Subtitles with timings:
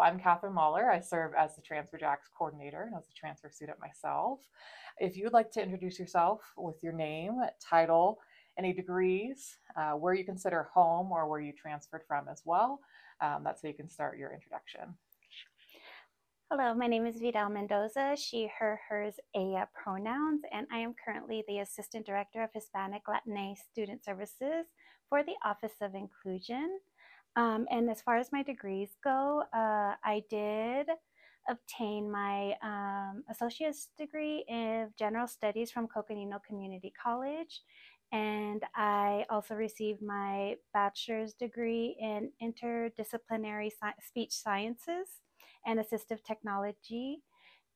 [0.00, 0.88] I'm Katherine Lawlor.
[0.88, 4.38] I serve as the Transfer Jacks coordinator and as a transfer student myself.
[4.98, 8.20] If you would like to introduce yourself with your name, title,
[8.56, 12.78] any degrees, uh, where you consider home or where you transferred from as well,
[13.20, 14.94] um, that's how you can start your introduction.
[16.48, 21.44] Hello, my name is Vidal Mendoza, she, her, hers, ella pronouns, and I am currently
[21.48, 24.66] the Assistant Director of Hispanic Latinx Student Services
[25.08, 26.78] for the Office of Inclusion.
[27.38, 30.88] Um, and as far as my degrees go, uh, I did
[31.48, 37.62] obtain my um, associate's degree in general studies from Coconino Community College.
[38.10, 45.06] And I also received my bachelor's degree in interdisciplinary sci- speech sciences
[45.64, 47.22] and assistive technology.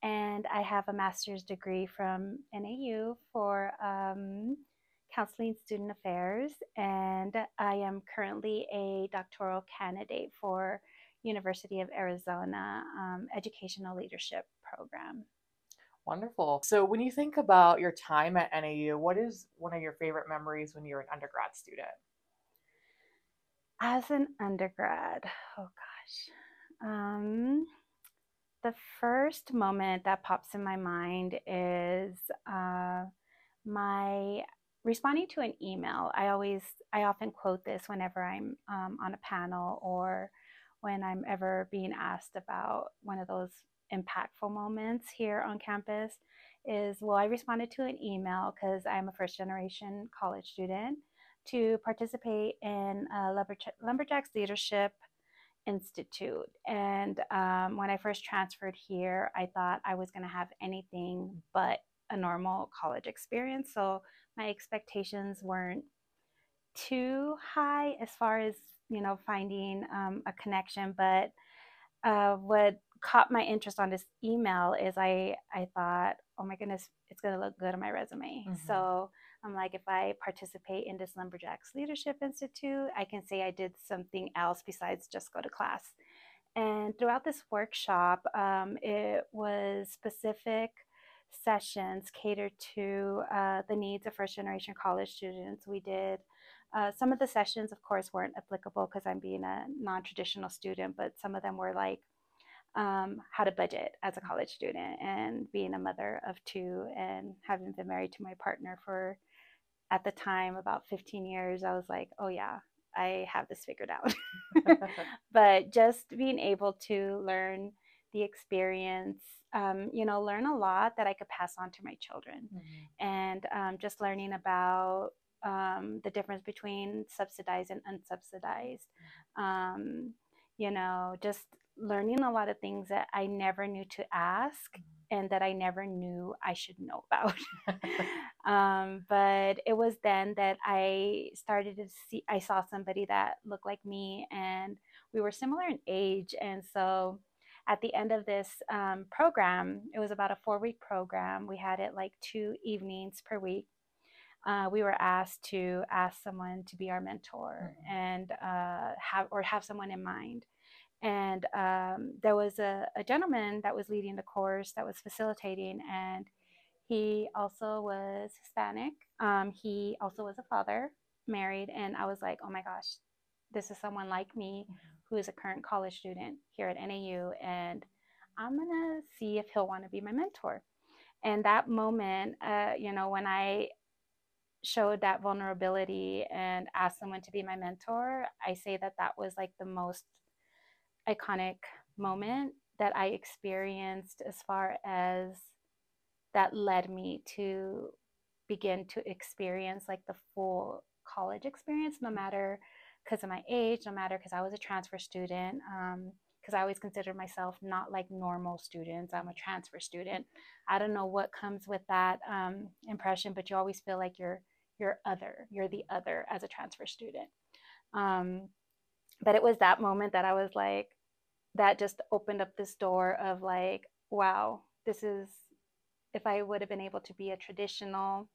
[0.02, 4.56] And I have a master's degree from NAU for um,
[5.14, 6.52] counseling student affairs.
[6.76, 10.80] And I am currently a doctoral candidate for
[11.22, 15.24] University of Arizona um, Educational Leadership Program.
[16.04, 16.62] Wonderful.
[16.64, 20.28] So, when you think about your time at NAU, what is one of your favorite
[20.28, 21.86] memories when you were an undergrad student?
[23.80, 25.22] As an undergrad,
[25.58, 26.88] oh gosh.
[26.88, 27.66] Um,
[28.64, 32.16] the first moment that pops in my mind is
[32.50, 33.04] uh,
[33.64, 34.42] my
[34.84, 36.10] responding to an email.
[36.14, 40.30] I always, I often quote this whenever I'm um, on a panel or
[40.80, 43.50] when I'm ever being asked about one of those
[43.94, 46.14] impactful moments here on campus.
[46.64, 50.98] Is well, I responded to an email because I'm a first generation college student
[51.48, 53.06] to participate in
[53.82, 54.92] Lumberjacks Leadership
[55.66, 56.50] Institute.
[56.68, 61.42] And um, when I first transferred here, I thought I was going to have anything
[61.52, 63.70] but a normal college experience.
[63.74, 64.02] So
[64.36, 65.84] my expectations weren't
[66.74, 68.54] too high as far as,
[68.88, 70.94] you know, finding um, a connection.
[70.96, 71.32] But
[72.04, 76.88] uh, what caught my interest on this email is I, I thought, oh my goodness,
[77.10, 78.44] it's going to look good on my resume.
[78.48, 78.66] Mm-hmm.
[78.66, 79.10] So
[79.44, 83.72] I'm like, if I participate in this Lumberjacks Leadership Institute, I can say I did
[83.86, 85.82] something else besides just go to class.
[86.54, 90.70] And throughout this workshop, um, it was specific
[91.44, 95.66] sessions catered to uh, the needs of first generation college students.
[95.66, 96.20] We did
[96.76, 100.48] uh, some of the sessions, of course, weren't applicable because I'm being a non traditional
[100.48, 102.00] student, but some of them were like
[102.74, 107.34] um, how to budget as a college student and being a mother of two and
[107.46, 109.18] having been married to my partner for
[109.90, 112.60] at the time about 15 years i was like oh yeah
[112.96, 114.14] i have this figured out
[115.32, 117.72] but just being able to learn
[118.14, 119.20] the experience
[119.54, 123.06] um, you know learn a lot that i could pass on to my children mm-hmm.
[123.06, 125.10] and um, just learning about
[125.44, 128.86] um, the difference between subsidized and unsubsidized
[129.38, 129.42] mm-hmm.
[129.42, 130.14] um,
[130.58, 131.46] you know just
[131.78, 135.52] learning a lot of things that i never knew to ask mm-hmm and that I
[135.52, 137.34] never knew I should know about.
[138.46, 143.66] um, but it was then that I started to see, I saw somebody that looked
[143.66, 144.76] like me and
[145.12, 146.34] we were similar in age.
[146.40, 147.20] And so
[147.68, 151.46] at the end of this um, program, it was about a four week program.
[151.46, 153.66] We had it like two evenings per week.
[154.44, 157.94] Uh, we were asked to ask someone to be our mentor mm-hmm.
[157.94, 160.44] and uh, have or have someone in mind
[161.02, 165.80] and um, there was a, a, gentleman that was leading the course that was facilitating
[165.90, 166.26] and
[166.88, 170.90] he also was hispanic um, he also was a father
[171.28, 172.96] married and i was like oh my gosh
[173.52, 174.74] this is someone like me mm-hmm.
[175.12, 177.84] Who is a current college student here at nau and
[178.38, 180.62] i'm gonna see if he'll want to be my mentor.
[181.22, 183.68] And that moment uh, you know when i
[184.64, 189.34] showed that vulnerability and asked someone to be my mentor i say that that was
[189.36, 190.04] like the most
[191.08, 191.56] iconic
[191.98, 195.36] moment that I experienced as far as
[196.34, 197.88] that led me to
[198.48, 202.58] begin to experience like the full college experience, no matter
[203.04, 205.60] because of my age, no matter because I was a transfer student,
[206.40, 209.12] because um, I always considered myself not like normal students.
[209.12, 210.26] I'm a transfer student.
[210.68, 214.40] I don't know what comes with that um, impression, but you always feel like you're
[214.78, 215.46] you're other.
[215.50, 217.28] You're the other as a transfer student.
[217.94, 218.48] Um,
[219.22, 220.88] but it was that moment that I was like,
[221.54, 225.28] that just opened up this door of like, wow, this is,
[226.14, 228.28] if I would have been able to be a traditional,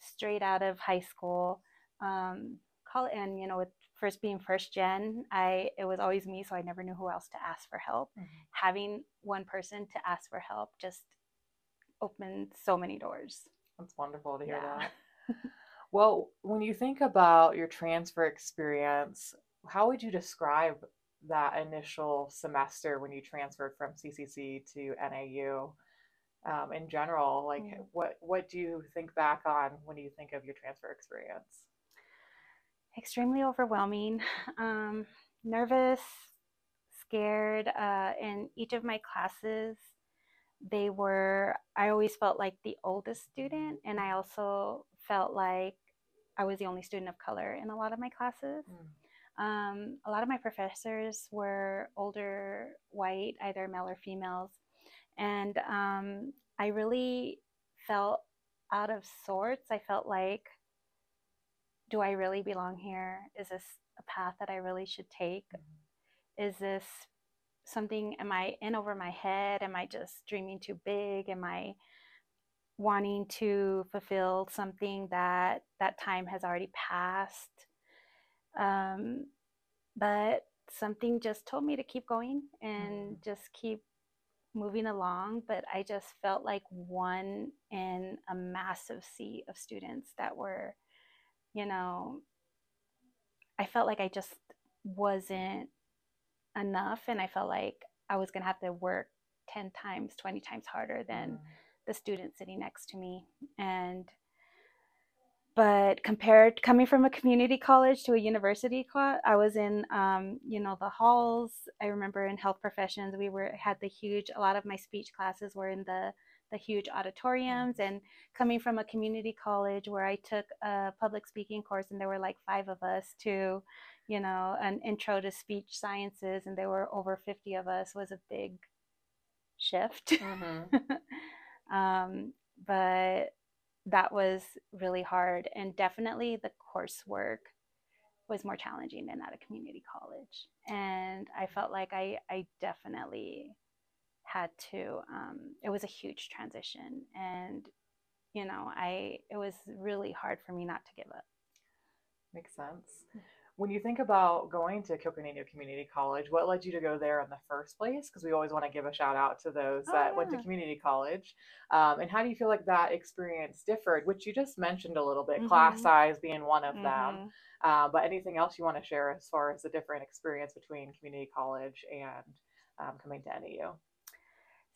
[0.00, 1.60] straight out of high school,
[2.02, 2.58] um,
[2.90, 6.54] call and you know, with first being first gen, I it was always me, so
[6.54, 8.10] I never knew who else to ask for help.
[8.18, 8.42] Mm-hmm.
[8.52, 11.02] Having one person to ask for help just
[12.02, 13.42] opened so many doors.
[13.78, 14.88] That's wonderful to hear yeah.
[15.28, 15.36] that.
[15.92, 19.34] well, when you think about your transfer experience,
[19.66, 20.76] how would you describe
[21.28, 25.74] that initial semester when you transferred from CCC to NAU?
[26.44, 27.84] Um, in general, like mm.
[27.90, 31.64] what what do you think back on when you think of your transfer experience?
[32.98, 34.20] Extremely overwhelming,
[34.58, 35.06] um,
[35.44, 36.00] nervous,
[37.00, 37.68] scared.
[37.68, 39.76] Uh, in each of my classes,
[40.70, 41.54] they were.
[41.76, 45.74] I always felt like the oldest student, and I also felt like
[46.38, 48.64] I was the only student of color in a lot of my classes.
[48.70, 48.86] Mm.
[49.38, 54.50] Um, a lot of my professors were older, white, either male or females.
[55.18, 57.40] And um, I really
[57.86, 58.20] felt
[58.72, 59.70] out of sorts.
[59.70, 60.48] I felt like,
[61.90, 63.20] do I really belong here?
[63.38, 63.64] Is this
[63.98, 65.46] a path that I really should take?
[65.54, 66.48] Mm-hmm.
[66.48, 66.84] Is this
[67.64, 69.62] something, am I in over my head?
[69.62, 71.28] Am I just dreaming too big?
[71.28, 71.74] Am I
[72.78, 77.66] wanting to fulfill something that that time has already passed?
[78.58, 79.26] Um,
[79.96, 83.14] but something just told me to keep going and mm-hmm.
[83.24, 83.82] just keep
[84.54, 85.42] moving along.
[85.46, 90.74] But I just felt like one in a massive sea of students that were,
[91.56, 92.20] you know,
[93.58, 94.34] I felt like I just
[94.84, 95.70] wasn't
[96.54, 97.00] enough.
[97.08, 97.76] And I felt like
[98.10, 99.06] I was going to have to work
[99.48, 101.38] 10 times, 20 times harder than mm.
[101.86, 103.24] the student sitting next to me.
[103.58, 104.04] And
[105.54, 110.38] but compared coming from a community college to a university class i was in um,
[110.46, 114.38] you know the halls i remember in health professions we were had the huge a
[114.38, 116.12] lot of my speech classes were in the
[116.50, 118.00] the huge auditoriums and
[118.36, 122.18] coming from a community college where i took a public speaking course and there were
[122.18, 123.62] like five of us to
[124.08, 128.12] you know an intro to speech sciences and there were over 50 of us was
[128.12, 128.52] a big
[129.58, 131.74] shift mm-hmm.
[131.74, 132.32] um,
[132.66, 133.30] but
[133.86, 137.38] that was really hard and definitely the coursework
[138.28, 143.54] was more challenging than at a community college and i felt like i, I definitely
[144.26, 147.66] had to um, it was a huge transition and
[148.32, 151.24] you know i it was really hard for me not to give up
[152.34, 153.06] makes sense
[153.56, 157.22] when you think about going to Coconino Community College, what led you to go there
[157.22, 158.08] in the first place?
[158.08, 160.16] Because we always want to give a shout out to those oh, that yeah.
[160.16, 161.34] went to community college.
[161.70, 165.04] Um, and how do you feel like that experience differed, which you just mentioned a
[165.04, 165.48] little bit, mm-hmm.
[165.48, 166.84] class size being one of mm-hmm.
[166.84, 167.30] them.
[167.64, 170.92] Uh, but anything else you want to share as far as the different experience between
[170.92, 172.24] community college and
[172.78, 173.72] um, coming to NAU?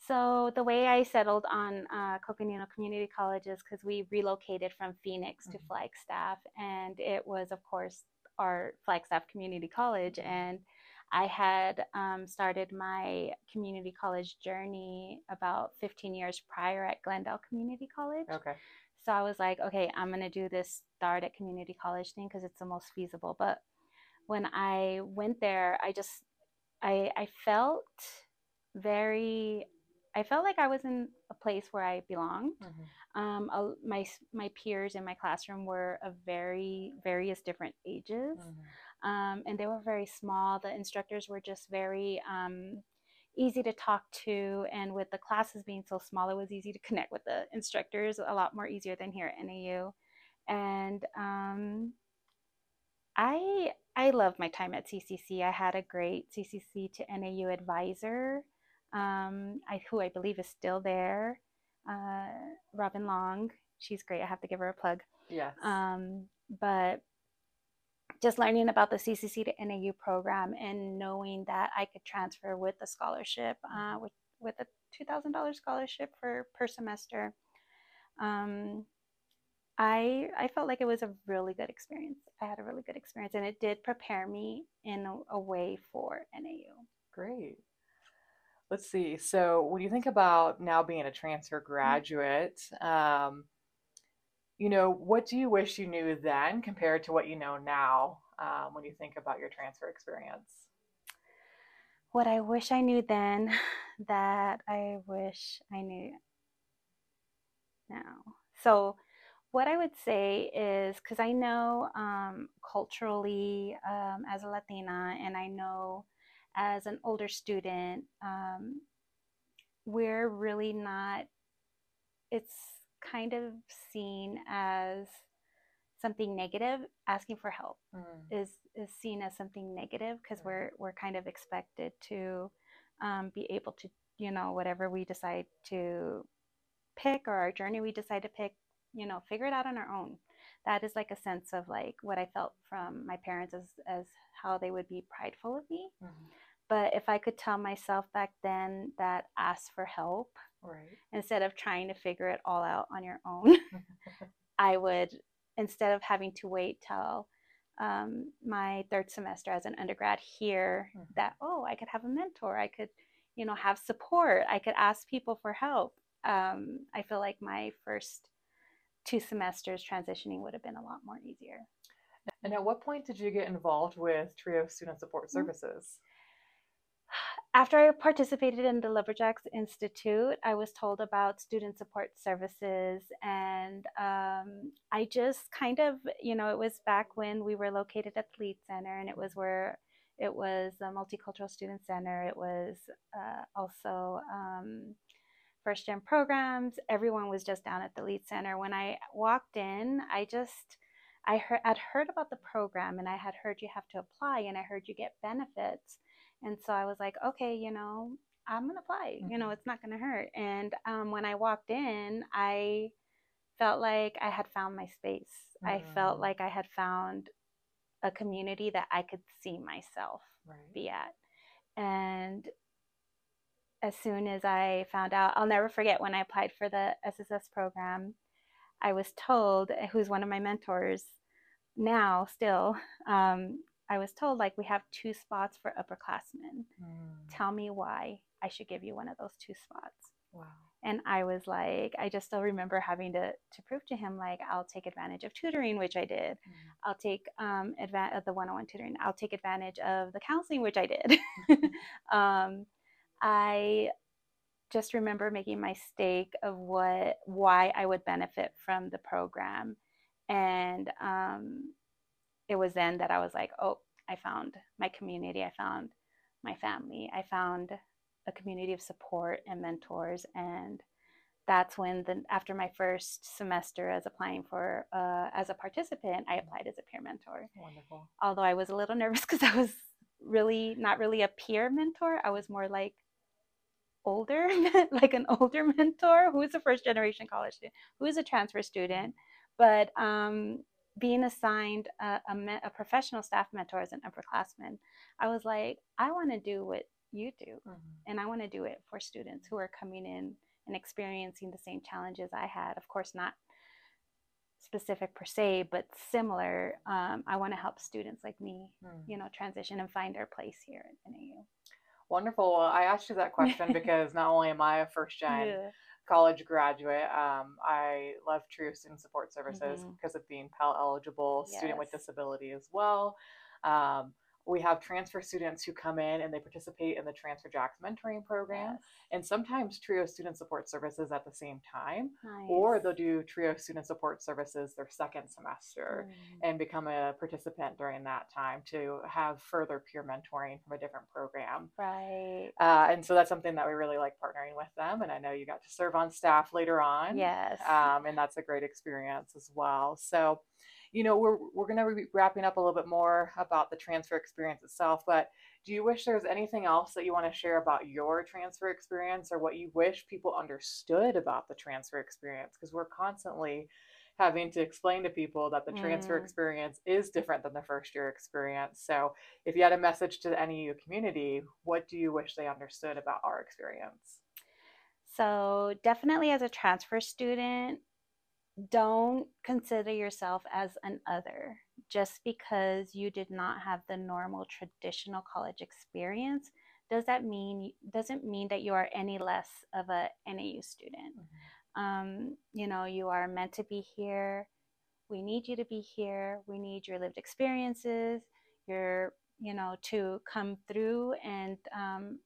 [0.06, 4.94] So the way I settled on uh, Coconino Community College is because we relocated from
[5.05, 5.52] Phoenix mm-hmm.
[5.52, 8.05] to Flagstaff, and it was, of course,
[8.38, 10.58] our Flagstaff Community College, and
[11.12, 17.88] I had um, started my community college journey about 15 years prior at Glendale Community
[17.94, 18.26] College.
[18.32, 18.55] Okay.
[19.05, 22.29] So I was like, okay, I'm going to do this start at community college thing
[22.29, 23.35] because it's the most feasible.
[23.38, 23.58] But
[24.26, 26.23] when I went there, I just,
[26.82, 27.85] I, I felt
[28.76, 29.67] very,
[30.15, 32.55] I felt like I was in a place where I belonged.
[32.62, 33.21] Mm-hmm.
[33.21, 39.09] Um, my my peers in my classroom were of very various different ages, mm-hmm.
[39.09, 40.59] um, and they were very small.
[40.59, 42.83] The instructors were just very um,
[43.37, 46.79] easy to talk to, and with the classes being so small, it was easy to
[46.81, 49.95] connect with the instructors a lot more easier than here at NAU.
[50.49, 51.93] And um,
[53.17, 55.43] I I love my time at CCC.
[55.43, 58.43] I had a great CCC to NAU advisor,
[58.93, 61.41] um, I, who I believe is still there
[61.88, 62.26] uh,
[62.75, 63.50] Robin Long.
[63.79, 64.23] She's great.
[64.23, 65.00] I have to give her a plug.
[65.29, 65.55] Yes.
[65.62, 66.26] Um,
[66.61, 67.03] but
[68.23, 72.75] just learning about the CCC to NAU program and knowing that I could transfer with
[72.83, 77.35] a scholarship, uh, with with a two thousand dollars scholarship for per semester.
[78.21, 78.85] Um,
[79.79, 82.19] I I felt like it was a really good experience.
[82.43, 85.79] I had a really good experience, and it did prepare me in a, a way
[85.91, 86.75] for NAU.
[87.14, 87.57] Great.
[88.71, 89.17] Let's see.
[89.17, 91.73] So when you think about now being a transfer mm-hmm.
[91.73, 93.45] graduate, um,
[94.59, 98.19] you know, what do you wish you knew then compared to what you know now
[98.39, 100.50] um, when you think about your transfer experience?
[102.12, 103.53] What I wish I knew then
[104.09, 106.12] that I wish I knew
[107.89, 108.23] now.
[108.62, 108.97] So,
[109.53, 115.37] what I would say is because I know um, culturally um, as a Latina, and
[115.37, 116.05] I know
[116.57, 118.80] as an older student, um,
[119.87, 121.26] we're really not,
[122.30, 122.54] it's
[123.00, 123.52] kind of
[123.92, 125.07] seen as
[126.00, 128.02] something negative asking for help mm.
[128.30, 130.47] is is seen as something negative because mm.
[130.47, 132.50] we're we're kind of expected to
[133.02, 133.88] um, be able to
[134.19, 136.25] you know whatever we decide to
[136.97, 138.52] pick or our journey we decide to pick
[138.95, 140.16] you know figure it out on our own
[140.67, 144.07] that is like a sense of like what I felt from my parents as as
[144.43, 145.88] how they would be prideful of me.
[146.02, 146.25] Mm-hmm.
[146.69, 150.31] But if I could tell myself back then that ask for help
[150.62, 150.99] right.
[151.12, 153.57] instead of trying to figure it all out on your own,
[154.59, 155.11] I would
[155.57, 157.26] instead of having to wait till
[157.81, 161.05] um, my third semester as an undergrad here mm-hmm.
[161.17, 162.88] that oh I could have a mentor, I could
[163.35, 165.95] you know have support, I could ask people for help.
[166.25, 168.29] Um, I feel like my first
[169.11, 171.59] two semesters transitioning would have been a lot more easier.
[172.45, 175.38] And at what point did you get involved with TRIO Student Support mm-hmm.
[175.38, 175.99] Services?
[177.52, 183.85] After I participated in the Lumberjacks Institute, I was told about student support services, and
[183.99, 188.26] um, I just kind of, you know, it was back when we were located at
[188.38, 189.79] the Lead Center, and it was where
[190.21, 192.23] it was a multicultural student center.
[192.29, 192.76] It was
[193.17, 194.95] uh, also um,
[195.64, 196.75] first gen programs.
[196.88, 198.59] Everyone was just down at the Lead Center.
[198.59, 200.76] When I walked in, I just
[201.26, 204.40] I heard I'd heard about the program and I had heard you have to apply
[204.40, 205.99] and I heard you get benefits.
[206.43, 208.12] And so I was like, okay, you know,
[208.49, 209.19] I'm gonna apply.
[209.23, 209.33] Mm-hmm.
[209.33, 209.52] You know, mm-hmm.
[209.52, 210.29] it's not gonna hurt.
[210.35, 212.88] And um, when I walked in, I
[213.59, 215.29] felt like I had found my space.
[215.64, 215.69] Mm-hmm.
[215.69, 216.23] I felt mm.
[216.23, 217.29] like I had found
[218.02, 220.59] a community that I could see myself right.
[220.75, 221.14] be at.
[221.76, 222.47] And
[223.83, 227.49] as soon as I found out, I'll never forget when I applied for the SSS
[227.53, 228.15] program.
[228.83, 231.05] I was told, who's one of my mentors
[231.77, 236.65] now, still, um, I was told, like, we have two spots for upperclassmen.
[236.83, 237.11] Mm.
[237.31, 240.13] Tell me why I should give you one of those two spots.
[240.33, 240.45] Wow.
[240.85, 244.41] And I was like, I just still remember having to, to prove to him, like,
[244.51, 246.33] I'll take advantage of tutoring, which I did.
[246.33, 246.53] Mm.
[246.85, 248.95] I'll take um, advantage of the one on one tutoring.
[249.03, 251.19] I'll take advantage of the counseling, which I did.
[252.13, 252.67] um,
[253.23, 253.89] I
[254.73, 259.77] just remember making my stake of what why I would benefit from the program,
[260.29, 261.75] and um,
[262.49, 265.91] it was then that I was like, oh, I found my community, I found
[266.43, 267.71] my family, I found
[268.29, 270.83] a community of support and mentors, and
[271.47, 276.37] that's when the after my first semester as applying for uh, as a participant, I
[276.37, 277.49] applied as a peer mentor.
[277.57, 278.09] Wonderful.
[278.23, 279.73] Although I was a little nervous because I was
[280.25, 282.21] really not really a peer mentor.
[282.25, 282.95] I was more like
[284.04, 284.49] older,
[284.92, 288.62] like an older mentor who is a first generation college student, who is a transfer
[288.62, 289.14] student,
[289.59, 290.61] but um,
[290.99, 294.78] being assigned a, a, me- a, professional staff mentor as an upperclassman,
[295.19, 297.75] I was like, I want to do what you do, mm-hmm.
[298.07, 300.35] and I want to do it for students who are coming in
[300.66, 302.75] and experiencing the same challenges I had.
[302.76, 303.33] Of course, not
[304.61, 306.75] specific per se, but similar.
[306.87, 309.02] Um, I want to help students like me, mm.
[309.07, 311.45] you know, transition and find their place here at NAU.
[312.11, 312.59] Wonderful.
[312.59, 315.71] Well, I asked you that question because not only am I a first gen yeah.
[316.09, 319.90] college graduate, um, I love TRIO Student Support Services mm-hmm.
[319.93, 321.59] because of being Pell eligible, yes.
[321.59, 323.17] student with disability as well.
[323.64, 324.12] Um,
[324.47, 328.25] we have transfer students who come in and they participate in the Transfer Jacks mentoring
[328.25, 328.82] program, yes.
[329.12, 332.47] and sometimes Trio Student Support Services at the same time, nice.
[332.49, 336.49] or they'll do Trio Student Support Services their second semester mm.
[336.49, 341.09] and become a participant during that time to have further peer mentoring from a different
[341.09, 341.70] program.
[341.78, 342.50] Right.
[342.61, 345.32] Uh, and so that's something that we really like partnering with them, and I know
[345.32, 347.16] you got to serve on staff later on.
[347.16, 347.61] Yes.
[347.68, 349.97] Um, and that's a great experience as well.
[349.97, 350.40] So
[350.92, 353.76] you know, we're, we're going to be wrapping up a little bit more about the
[353.76, 355.28] transfer experience itself, but
[355.64, 359.28] do you wish there's anything else that you want to share about your transfer experience
[359.30, 362.54] or what you wish people understood about the transfer experience?
[362.59, 363.68] Because we're constantly
[364.18, 366.23] having to explain to people that the transfer mm.
[366.23, 368.82] experience is different than the first year experience.
[368.85, 369.14] So,
[369.47, 372.99] if you had a message to the NAU community, what do you wish they understood
[372.99, 374.20] about our experience?
[375.16, 377.78] So, definitely as a transfer student,
[378.71, 381.57] don't consider yourself as an other
[381.90, 386.50] just because you did not have the normal traditional college experience
[386.90, 391.14] does that mean doesn't mean that you are any less of a NAU student.
[391.17, 391.83] Mm-hmm.
[391.83, 394.49] Um, you know, you are meant to be here.
[395.09, 396.40] We need you to be here.
[396.47, 398.23] We need your lived experiences,
[398.67, 402.19] your you know, to come through, and um,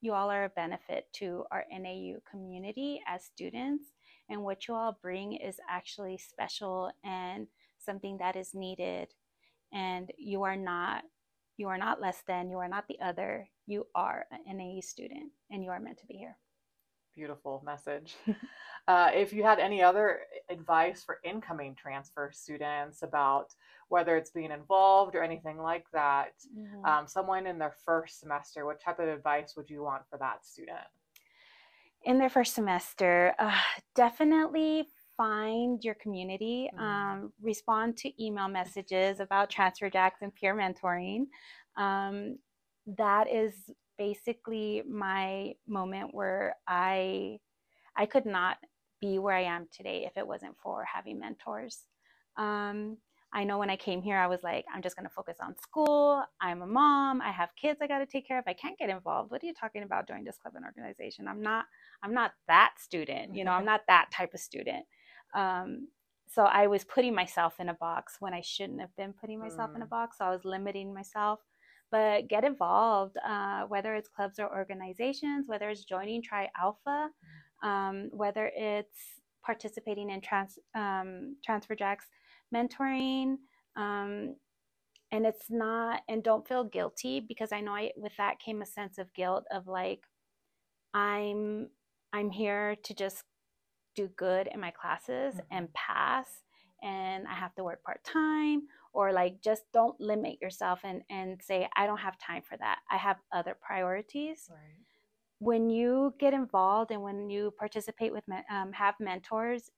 [0.00, 3.91] you all are a benefit to our NAU community as students
[4.28, 7.48] and what you all bring is actually special and
[7.78, 9.08] something that is needed.
[9.72, 11.04] And you are not
[11.58, 13.48] you are not less than you are not the other.
[13.66, 16.36] You are an NAU student and you are meant to be here.
[17.14, 18.16] Beautiful message.
[18.88, 23.54] Uh, if you had any other advice for incoming transfer students about
[23.90, 26.84] whether it's being involved or anything like that mm-hmm.
[26.84, 30.44] um, someone in their first semester what type of advice would you want for that
[30.44, 30.78] student
[32.04, 33.60] in their first semester, uh,
[33.94, 36.82] definitely find your community, Mhm.
[36.82, 41.26] um, respond to email messages about Transfer Jacks and peer mentoring.
[41.76, 42.38] Um,
[42.86, 47.38] that is basically my moment where I
[47.96, 48.58] I could not
[49.00, 51.86] be where I am today if it wasn't for having mentors.
[52.36, 52.98] Um,
[53.34, 55.56] I know when I came here, I was like, I'm just going to focus on
[55.56, 56.22] school.
[56.40, 57.22] I'm a mom.
[57.22, 58.44] I have kids I got to take care of.
[58.46, 59.30] I can't get involved.
[59.30, 61.26] What are you talking about joining this club and organization?
[61.26, 61.64] I'm not.
[62.02, 63.34] I'm not that student.
[63.34, 64.84] You know, I'm not that type of student.
[65.34, 65.88] Um,
[66.28, 69.70] so I was putting myself in a box when I shouldn't have been putting myself
[69.76, 69.90] in a Mm.
[69.90, 70.18] box.
[70.18, 71.40] So I was limiting myself.
[71.90, 77.10] But get involved, uh, whether it's clubs or organizations, whether it's joining Tri Alpha,
[77.62, 82.06] um, whether it's participating in trans, um, Transfer Jacks
[82.52, 83.36] mentoring.
[83.76, 84.36] Um,
[85.12, 88.66] and it's not, and don't feel guilty because I know I, with that came a
[88.66, 90.04] sense of guilt of like,
[90.94, 91.68] I'm,
[92.12, 93.24] I'm here to just
[93.94, 95.46] do good in my classes Mhm.
[95.50, 96.42] and pass
[96.82, 101.40] and I have to work part time or like just don't limit yourself and and
[101.42, 102.80] say I don't have time for that.
[102.90, 104.48] I have other priorities.
[104.50, 104.84] Right.
[105.38, 109.70] When you get involved and when you participate with um, have mentors,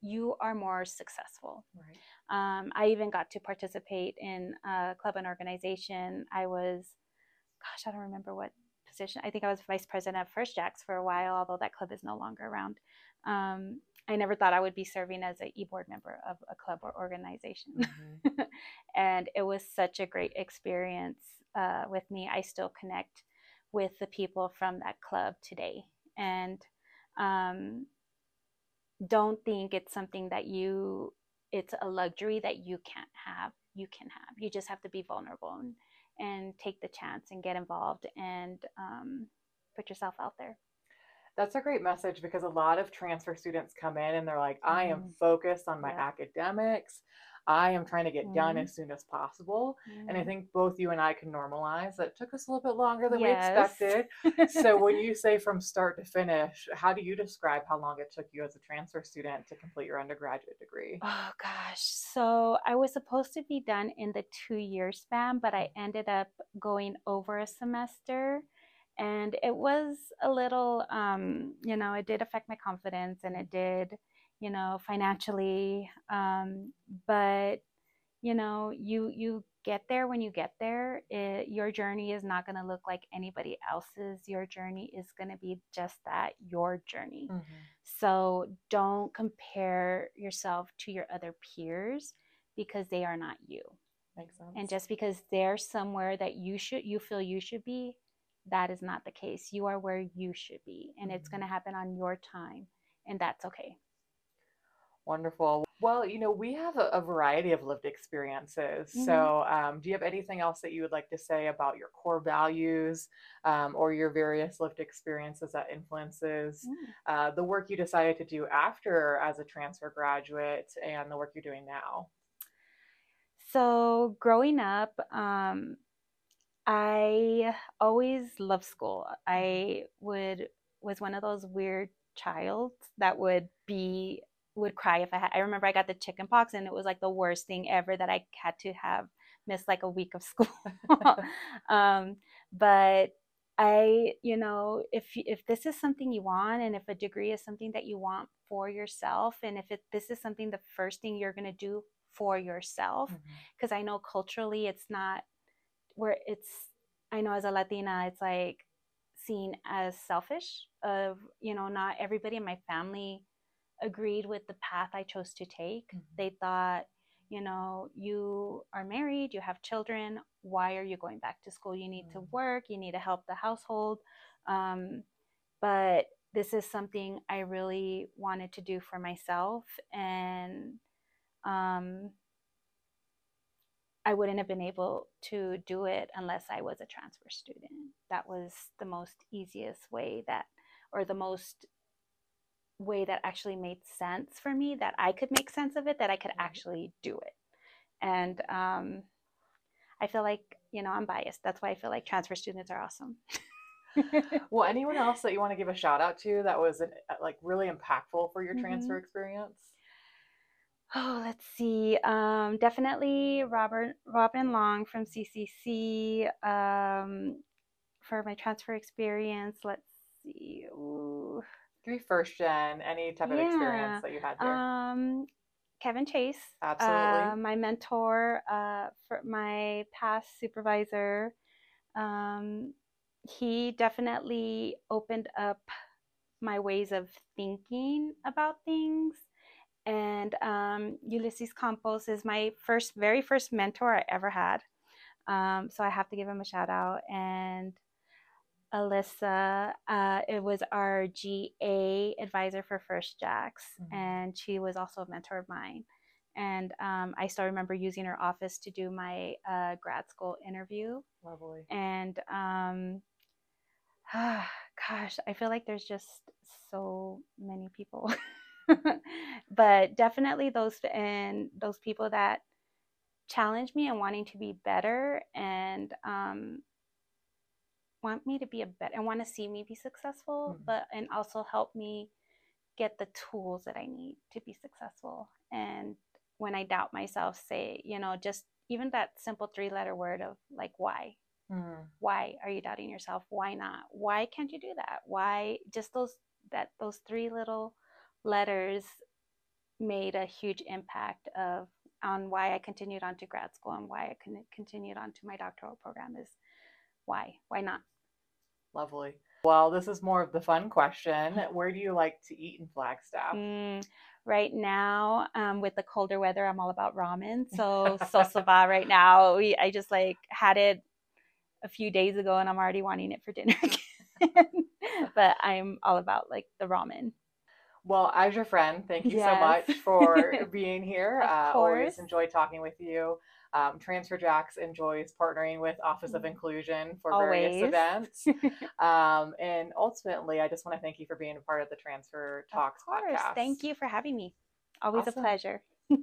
[0.00, 1.64] you are more successful.
[1.74, 1.98] Right.
[2.30, 6.24] Um, I even got to participate in a club and organization.
[6.32, 6.86] I was,
[7.60, 8.52] gosh, I don't remember what
[8.86, 9.22] position.
[9.24, 11.92] I think I was vice president of First Jacks for a while, although that club
[11.92, 12.78] is no longer around.
[13.26, 16.80] Um, I never thought I would be serving as a e-board member of a club
[16.82, 17.72] or organization.
[17.76, 18.46] Mhm.
[18.96, 21.22] and it was such a great experience
[21.54, 22.28] uh, with me.
[22.32, 23.22] I still connect
[23.72, 25.84] with the people from that club today.
[26.18, 26.60] And
[27.18, 27.86] um,
[29.06, 31.12] don't think it's something that you,
[31.52, 33.52] it's a luxury that you can't have.
[33.74, 34.36] You can have.
[34.38, 35.74] You just have to be vulnerable and,
[36.18, 39.26] and take the chance and get involved and um,
[39.76, 40.56] put yourself out there.
[41.36, 44.60] That's a great message because a lot of transfer students come in and they're like,
[44.62, 45.16] I am Mhm.
[45.18, 46.06] focused on my Yeah.
[46.08, 47.02] academics.
[47.46, 48.62] I am trying to get done Mhm.
[48.62, 49.76] as soon as possible.
[50.08, 50.24] And I Mhm.
[50.24, 53.08] think both you and I can normalize that it took us a little bit longer
[53.08, 53.22] than Yes.
[53.22, 54.06] we expected.
[54.46, 58.12] So when you say from start to finish, how do you describe how long it
[58.12, 61.02] took you as a transfer student to complete your undergraduate degree?
[61.02, 61.80] Oh gosh.
[61.82, 66.08] So I was supposed to be done in the two year span, but I ended
[66.08, 68.42] up going over a semester.
[68.98, 73.50] And it was a little, um, you know, it did affect my confidence and it
[73.50, 73.96] did,
[74.40, 75.90] you know, financially.
[76.10, 76.72] Um,
[77.06, 77.62] but,
[78.22, 81.02] you know, you, you get there when you get there.
[81.10, 84.28] It, your journey is not going to look like anybody else's.
[84.28, 87.32] Your journey is going to be just that, your journey.
[87.32, 87.42] Mhm.
[87.82, 92.14] So don't compare yourself to your other peers
[92.56, 93.62] because they are not you.
[94.16, 94.54] Makes sense.
[94.56, 97.94] And just because they're somewhere that you should you feel you should be,
[98.50, 99.52] that is not the case.
[99.52, 101.30] You are where you should be and it's Mhm.
[101.30, 102.66] going to happen on your time
[103.06, 103.76] and that's okay.
[105.06, 105.64] Wonderful.
[105.80, 108.92] Well, you know, we have a, a variety of lived experiences.
[108.94, 109.04] Mhm.
[109.06, 111.88] So, um, do you have anything else that you would like to say about your
[111.88, 113.08] core values
[113.44, 116.68] um, or your various lived experiences that influences
[117.06, 121.32] uh, the work you decided to do after as a transfer graduate and the work
[121.34, 122.08] you're doing now?
[123.48, 125.76] So, growing up, um,
[126.66, 129.06] I always loved school.
[129.26, 130.50] I would
[130.82, 134.22] was one of those weird child that would be
[134.54, 135.30] would cry if I had.
[135.34, 137.96] I remember I got the chicken pox and it was like the worst thing ever
[137.96, 139.06] that I had to have
[139.46, 140.48] missed like a week of school.
[141.70, 142.16] um,
[142.52, 143.10] but
[143.58, 147.42] I, you know, if if this is something you want, and if a degree is
[147.44, 151.16] something that you want for yourself, and if it this is something the first thing
[151.16, 151.82] you're gonna do
[152.14, 153.10] for yourself,
[153.56, 155.24] because I know culturally it's not
[155.94, 156.48] where it's.
[157.12, 158.64] I know as a Latina, it's like
[159.26, 160.66] seen as selfish.
[160.82, 163.22] Of you know, not everybody in my family
[163.82, 165.90] agreed with the path I chose to take.
[165.92, 166.16] Mhm.
[166.16, 166.86] They thought,
[167.28, 170.20] you know, you are married, you have children.
[170.42, 171.76] Why are you going back to school?
[171.76, 172.28] You need to Mm.
[172.32, 174.00] work, you need to help the household.
[174.46, 175.04] Um,
[175.60, 179.64] but this is something I really wanted to do for myself.
[179.92, 180.80] And
[181.44, 182.10] um,
[184.04, 187.72] I wouldn't have been able to do it unless I was a transfer student.
[188.10, 190.46] That was the most easiest way that,
[190.92, 191.66] or the most
[192.80, 196.10] way that actually made sense for me that I could make sense of it, that
[196.10, 197.34] I could actually do it.
[198.02, 199.02] And um,
[200.00, 200.40] I feel like,
[200.72, 201.40] you know, I'm biased.
[201.44, 203.16] That's why I feel like transfer students are awesome.
[204.50, 206.90] Well, anyone else that you want to give a shout out to that was an,
[207.10, 209.58] uh, like really impactful for your transfer experience?
[210.94, 211.98] Oh, let's see.
[212.04, 217.42] Um, definitely Robert Robin Long from CCC um,
[218.00, 219.58] for my transfer experience.
[219.64, 219.88] Let's
[220.22, 220.66] see.
[220.72, 221.09] Ooh.
[221.84, 223.46] TRIO first gen, any type of Yeah.
[223.46, 224.54] experience that you had there.
[224.56, 225.26] Um,
[225.82, 227.22] Kevin Chase, Absolutely.
[227.22, 231.34] uh, my mentor, uh, for my past supervisor.
[231.96, 232.74] Um,
[233.28, 235.60] he definitely opened up
[236.40, 239.14] my ways of thinking about things.
[239.86, 244.62] And um, Ulysses Campos is my first, very first mentor I ever had.
[245.26, 247.00] Um, so I have to give him a shout out.
[247.10, 247.72] And
[248.74, 253.90] Alyssa, uh, it was our GA advisor for First Jacks, Mhm.
[253.90, 255.84] and she was also a mentor of mine.
[256.36, 261.02] And um, I still remember using her office to do my uh, grad school interview.
[261.22, 261.66] Lovely.
[261.70, 263.02] And um,
[264.88, 266.08] gosh, I feel like there's just
[266.70, 268.12] so many people.
[269.50, 272.40] but definitely those and those people that
[273.28, 276.62] challenge me and wanting to be better and um,
[278.02, 280.64] want me to be a better and want to see me be successful, Mhm.
[280.66, 282.10] but and also help me
[282.76, 285.30] get the tools that I need to be successful.
[285.52, 285.96] And
[286.38, 290.38] when I doubt myself, say, you know, just even that simple three letter word of
[290.50, 291.16] like why
[291.50, 291.90] Mhm.
[291.98, 296.16] why are you doubting yourself why not why can't you do that why just those
[296.52, 297.74] that those three little
[298.24, 298.84] letters
[299.78, 301.68] made a huge impact of
[302.02, 305.26] on why i continued on to grad school and why i con- continued on to
[305.26, 306.28] my doctoral program is
[307.10, 307.80] why why not
[308.72, 309.14] Lovely.
[309.42, 311.34] Well, this is more of the fun question.
[311.50, 313.34] Where do you like to eat in Flagstaff?
[313.34, 313.84] Mm,
[314.24, 319.36] right now um, with the colder weather i'm all about ramen so sosava right now
[319.36, 320.82] we, i just like had it
[321.64, 323.56] a few days ago and i'm already wanting it for dinner
[324.22, 324.44] again
[325.14, 327.12] but i'm all about like the ramen
[327.82, 331.22] Well, as your friend, thank you so much for being here.
[331.24, 333.16] Uh, always enjoy talking with you.
[333.52, 336.26] Um, Transfer Jacks enjoys partnering with Office of Mm.
[336.32, 338.26] Inclusion for various events.
[338.78, 341.76] Um, and ultimately, I just want to thank you for being a part of the
[341.76, 343.34] Transfer Talks of course podcast.
[343.34, 344.34] thank you for having me
[344.82, 345.18] always Awesome.
[345.18, 345.62] a pleasure